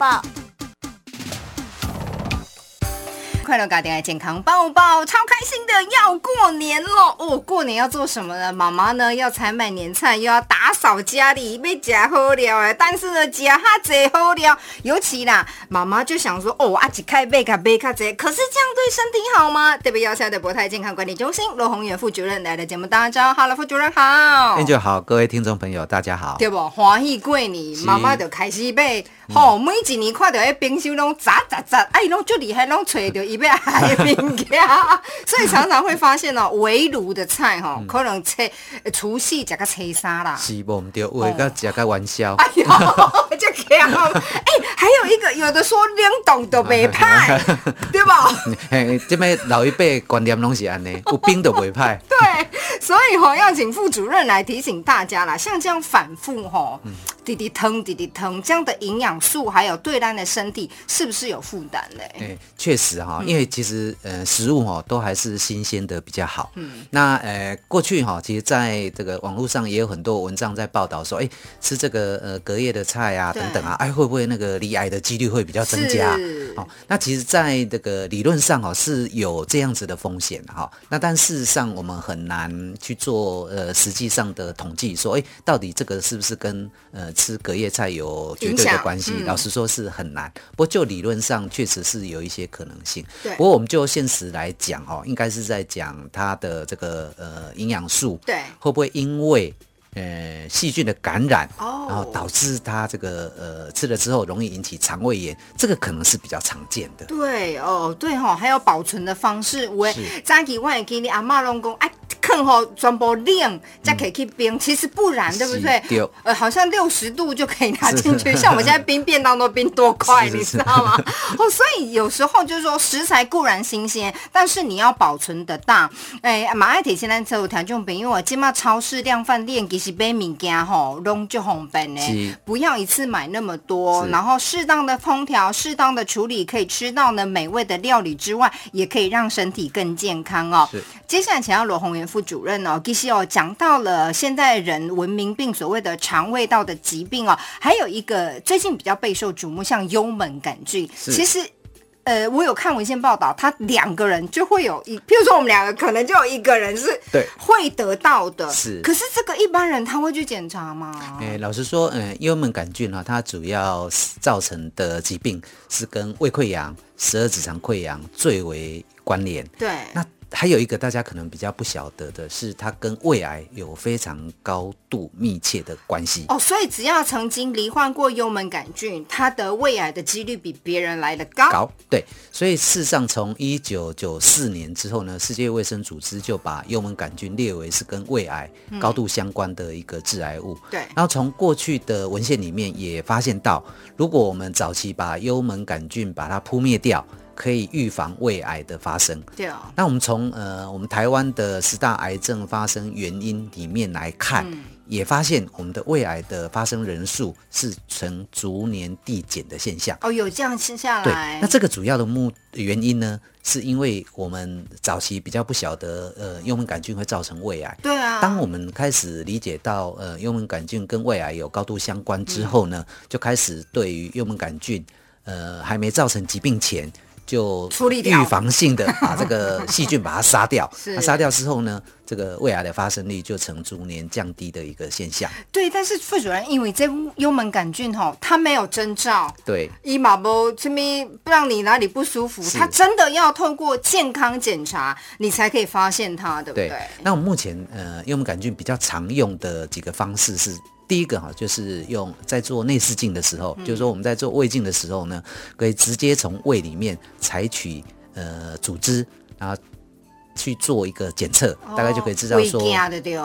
[0.00, 0.39] 报。
[3.50, 6.88] 快乐家庭爱健康抱抱，超开心的，要过年了
[7.18, 7.36] 哦！
[7.36, 8.52] 过年要做什么呢？
[8.52, 12.72] 妈妈呢要采买年菜，又要打扫家里，被夹好料哎。
[12.72, 19.76] 但是呢，夹哈贼好料，尤其啦，妈妈就想说，哦，阿吉开贝卡贝卡贼，可是这样对身体好吗？
[19.78, 26.70] 特别要塞的博泰健康管理中心罗宏远副主任来的节目当中，好了，副主任好，那就好，各位听众朋友大家好，对不？
[26.70, 29.04] 欢喜过年，妈妈就开始备。
[29.32, 34.46] 吼，每一年看到迄冰箱拢砸砸砸，哎，拢就厉害，拢揣着伊要海物件，
[35.26, 38.50] 所以常常会发现哦，围炉的菜吼，可能切
[38.92, 42.64] 除夕食个切沙啦，是无毋对，为个食个元宵，哎呦，
[43.38, 43.90] 这强！
[43.90, 47.40] 哎，还有一个，有的说冷冻都袂歹，
[47.92, 48.28] 对吧？
[48.70, 51.98] 嘿，这边老一辈观念拢是安尼， 有冰都袂歹。
[52.08, 52.48] 对，
[52.80, 56.80] 所以吼要请副主任来提醒大家啦，像这样反复吼。
[57.30, 62.04] 滴滴疼，滴滴疼，这样的营养素还有对咱的身体是不是有负担嘞？
[62.18, 66.50] 哎，确实哈，因为其实呃食物哈都还是新鲜的比较好。
[66.56, 76.18] 嗯，那呃过去哈，其实在这个网络上也有很多文章在报道说，哎，吃这个呃隔夜的菜啊等等啊，哎会不会那个离癌的几率会比较增加？
[76.56, 80.68] 哦，那其实在这个理论上哈是有这样子的风险哈。
[80.88, 90.32] 那但事实上我们很难去做呃实际上的统计，说哎到底这个是不是跟呃吃隔夜菜有绝对的关系，老实说是很难。
[90.52, 93.04] 不过就理论上确实是有一些可能性。
[93.22, 99.54] 对，不过我们就现实来讲哦，应该是在讲它的这个呃营养素，对，会不会因为
[99.94, 107.04] 呃细菌的感染，哦，然后导致它这个呃吃了之后容易引起肠胃炎，这个可能是比较常见的。
[107.04, 109.86] 对哦，对哈，还有保存的方式，我
[110.24, 111.92] 早期我也给你阿妈拢讲，哎。
[112.30, 115.82] 坑吼全部冷再可以去冰，其实不然，对不对？
[116.22, 120.96] 呃，好像六十度就可以拿进去， 像我们现在冰便当都冰多快，你知道吗？
[121.38, 125.90] 哦，所以有时候就是说食材固然新鲜，但是你要保存得当。
[126.22, 140.68] 哎，马爱铁现在有条件饼，因为我今嘛超市量饭店其实买物件吼拢就方便呢，不要一次买那么多，然后适当的烹调、适当的处理，可以吃到呢美味的料理之外，也可以让身体更健康哦。
[141.06, 142.00] 接下来请到罗宏元。
[142.10, 150.88] 副主任哦，其实哦讲到了现在人文明病所谓的肠胃道的疾病哦，还有一个最近比较备受瞩目，像幽门杆菌。
[150.94, 151.38] 其实，
[152.04, 158.50] 呃，我有看文献报道，他两个人就会有一，譬如说我们两个可能就有一个人是对会得到的。
[158.50, 161.18] 是，可是这个一般人他会去检查吗？
[161.20, 163.88] 哎，老实说，嗯，幽门杆菌呢，它主要
[164.20, 169.46] 造成的疾病是跟胃溃疡、十二指肠溃疡最为关联。
[169.58, 170.04] 对，那。
[170.32, 176.38] 还有一个大家可能比较不晓得的是，它跟胃癌有非常高度密切的关系哦。
[176.38, 181.50] 所以只要曾经罹患过幽门杆菌，它得胃癌的几率比别人来的高。
[181.50, 188.48] 高对，所以事实上从一九九四年之后呢，世界卫生组织就把幽门杆菌列为是跟胃癌
[188.80, 190.56] 高度相关的一个致癌物。
[190.70, 193.64] 对，然后从过去的文献里面也发现到，
[193.96, 197.04] 如果我们早期把幽门杆菌把它扑灭掉。
[197.40, 199.18] 可以预防胃癌的发生。
[199.34, 199.72] 对啊。
[199.74, 204.46] 那我们从呃我们台湾的十大癌症发生原因里面来看，
[204.86, 209.96] 也发现我们的胃癌的发生人数是呈逐年递减的现象。
[210.02, 211.38] 哦，有这样吃下来。
[211.40, 217.78] 那这个主要的目原因呢，是因为我们早期比较不晓得呃幽门杆菌会造成胃癌。
[217.80, 218.20] 对啊。
[218.20, 224.84] 当我们开始理解到呃幽门杆菌跟胃癌有高度相关之后呢，就开始对于幽门杆菌
[225.24, 226.92] 呃还没造成疾病前。
[227.30, 227.68] 就
[228.10, 231.80] 预防性的把这个细菌 把它杀掉，它杀掉之后呢，
[232.10, 235.30] 这个胃癌的发生率就呈逐年降低的一个现象。
[235.52, 246.72] 对，但是副主任，因为这幽门杆菌哈，它没有征兆，对，伊马波这边不让你哪里不舒服，它真的要透过健康检查，你才可以发现它，对不对？
[247.04, 250.50] 那我们目前呃，幽门杆菌比较常用的几个方式是。
[250.88, 255.22] 第一个哈，就是用在做内视镜的时候，就是说我们在做胃镜的时候呢，
[255.56, 257.84] 可以直接从胃里面采取
[258.14, 259.06] 呃组织，
[259.38, 259.56] 然后
[260.40, 262.58] 去做一个检测，大概就可以知道说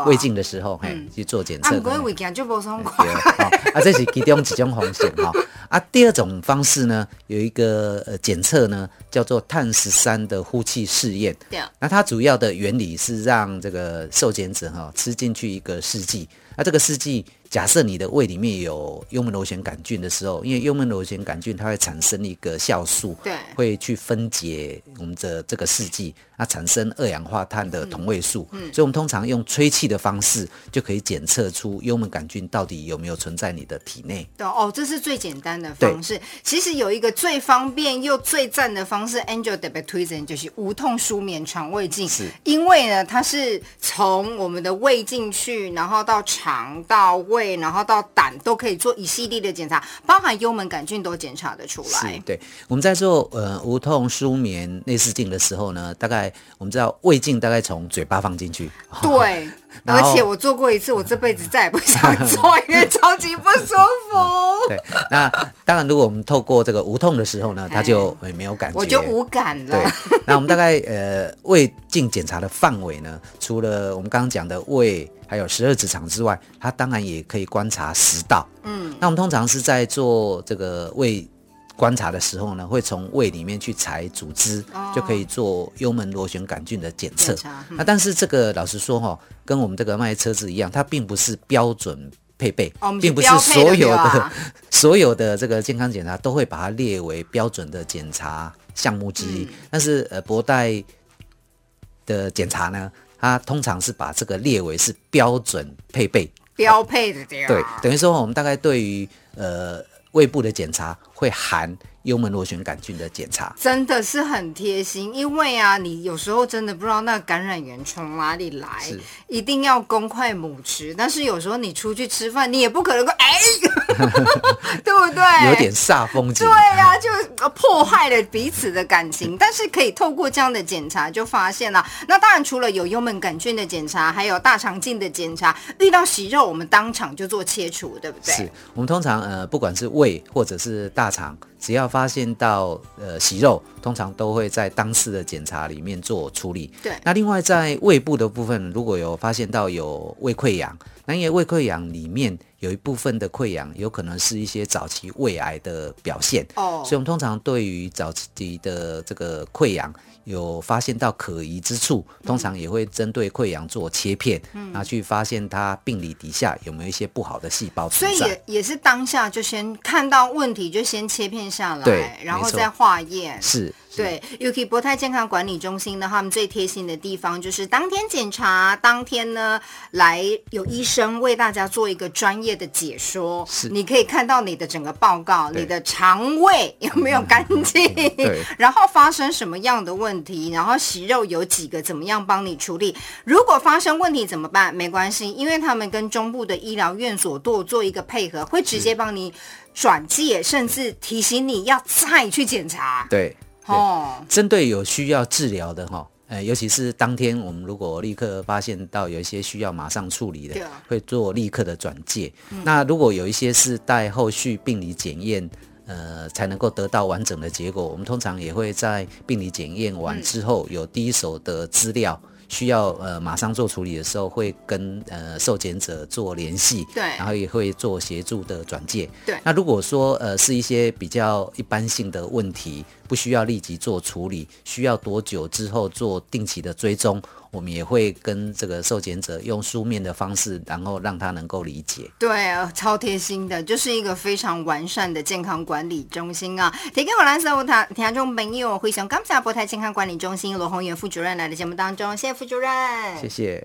[0.05, 1.77] 胃镜的时候，嘿，去做检测。
[1.77, 3.07] 啊，胃镜就不松快。
[3.07, 5.31] 啊，这是其中几种方式哈。
[5.69, 11.33] 啊，第二种方式呢，有一个呃检测呢，叫做碳十三的呼气试验。
[11.49, 11.59] 对。
[11.79, 16.27] 那它主要的原理是让这个受检者哈吃进去一个试剂。
[16.57, 34.27] 那这个试剂假设你的胃里面有幽门螺旋杆菌的时候，因为幽门螺旋杆菌它会产生一个酵素，对，会去分解我们的这个试剂，它产生二氧化碳的同位素，嗯，所以我们通常用吹气的方式就可以检测出幽门杆菌到底有没有存在你的体内。
[34.35, 36.19] 对哦，这是最简单的方式。
[36.43, 47.44] 其实有一个最方便又最赞的方式，Angel 特别推荐就是无痛舒眠肠胃镜，是，因为呢，它是从我们的胃进去，然后到肠到胃。
[47.53, 52.21] 然后到胆都可以做一系列的检查，包含幽门杆菌都检查得出来。
[52.25, 58.71] 对，我们在做呃无痛舒眠内视镜的时候呢，大概我们知道胃镜大概从嘴巴放进去。
[59.03, 59.49] 对，
[59.85, 63.75] 而且我做过一次，我这辈子再也不想做，因为超级不舒
[64.09, 64.17] 服。
[64.67, 64.77] 对，
[65.11, 65.29] 那
[65.63, 69.77] 当然，如果我们透过这个无痛的时候呢，它就没有感觉，我就无感了。
[69.77, 75.09] 对，那我们大概呃胃镜检查的范围呢，除了我们刚刚讲的胃。
[75.27, 78.47] 还有十二指肠之外，它当然也可以观察食道。
[78.61, 81.27] 嗯，那我们通常是在做这个胃
[81.75, 84.63] 观察的时候呢，会从胃里面去采组织，
[84.95, 87.35] 就可以做幽门螺旋杆菌的检测。
[87.71, 92.71] 那但是这个老实说哈，跟我们这个卖车子一样，它并不是标准配备，
[93.01, 94.31] 并不是所有的
[94.69, 99.47] 所有的这个健康检查都会把它列为标准的检查项目之一。
[99.71, 100.83] 但是呃，博代
[102.05, 102.91] 的检查呢？
[103.19, 107.47] 它通常是把这个列为是标准配备、标配的这样。
[107.47, 111.75] 对，等于说我们大概对于呃胃部的检查会含。
[112.05, 118.67] 幽门螺旋杆菌的检查真的是很贴心，因为啊，你有时候真的不知道那感染源从哪里来，
[119.27, 120.93] 一定要公筷母吃。
[120.93, 123.39] 但是有时候你出去吃饭，你也不可能说哎，
[125.15, 125.49] 对？
[125.49, 126.47] 有点煞风景。
[126.47, 127.09] 对呀，就
[127.49, 129.37] 破坏了彼此的感情。
[129.37, 131.85] 但是可以透过这样的检查就发现了。
[132.07, 135.55] 那当然除了有幽门杆菌的检查，还有大肠镜的检查。
[135.79, 138.33] 遇到息肉，我们当场就做切除，对不对？
[138.33, 141.37] 是我们通常呃，不管是胃或者是大肠。
[141.57, 146.71] 只要发现到呃息肉，通常都会在当次的检查里面做处理。
[146.83, 156.45] 对，那另外在胃部的部分，如果有发现到有胃溃疡，那因为胃溃疡里面有一部分的溃疡，有可能是一些早期胃癌的表现。
[156.55, 159.93] 哦，所以我们通常对于早期的这个溃疡。
[160.25, 164.41] 有发现到可疑之处，通常也会针对溃疡做切片，
[164.71, 173.39] 拿去发现它病理底下有没有一些不好的细胞所以也也是当下就先看到问题，就先切片下来，对然后再化验。
[173.39, 173.71] 是。
[173.95, 183.45] 对，UK 博泰健康管理中心呢，他们最贴心的地方就是当天检查，当天呢来有医生为大家做一个专业的解说。
[183.49, 187.93] 是，你可以看到你的整个报告，你的肠胃 有没有干净？
[187.93, 188.41] 对。
[188.57, 190.49] 然后发生什么样的问题？
[190.51, 191.81] 然后息肉有几个？
[191.81, 192.95] 怎么样帮你处理？
[193.23, 194.73] 如果发生问题怎么办？
[194.73, 199.33] 没关系，因为他们跟中部的医疗院所做做一个配合，会直接帮你
[199.73, 203.05] 转介，甚至提醒你要再去检查。
[203.09, 203.35] 对。
[203.67, 212.31] 哦，针对有需要治疗的哈，呃，尤其是当天我们如果立刻发现到有一些需要马上处理的，会做立刻的转介。
[212.63, 215.49] 那如果有一些是待后续病理检验，
[215.85, 222.19] 呃，才能够得到完整的结果，我们通常也会在病理检验完之后有第一手的资料。
[222.47, 229.35] 需要呃马上做处理的时候，会跟呃受检者做联系，对，然后也会做协助的转介，对。
[229.43, 237.21] 那如果说呃是一些比较一般性的问题，不需要立即做处理，需要多久之后做定期的追踪？
[237.51, 242.11] 我们也会跟这个受检者用书面的方式，然后让他能够理解。
[242.19, 246.69] 对，超贴心的，就是一个非常完善的健康管理中心啊！
[246.93, 252.69] 提给我蓝色舞台听众朋友，回想刚才博台健康管理中心罗宏源副主任来的节目当中，谢谢副主任，
[253.21, 253.63] 谢谢。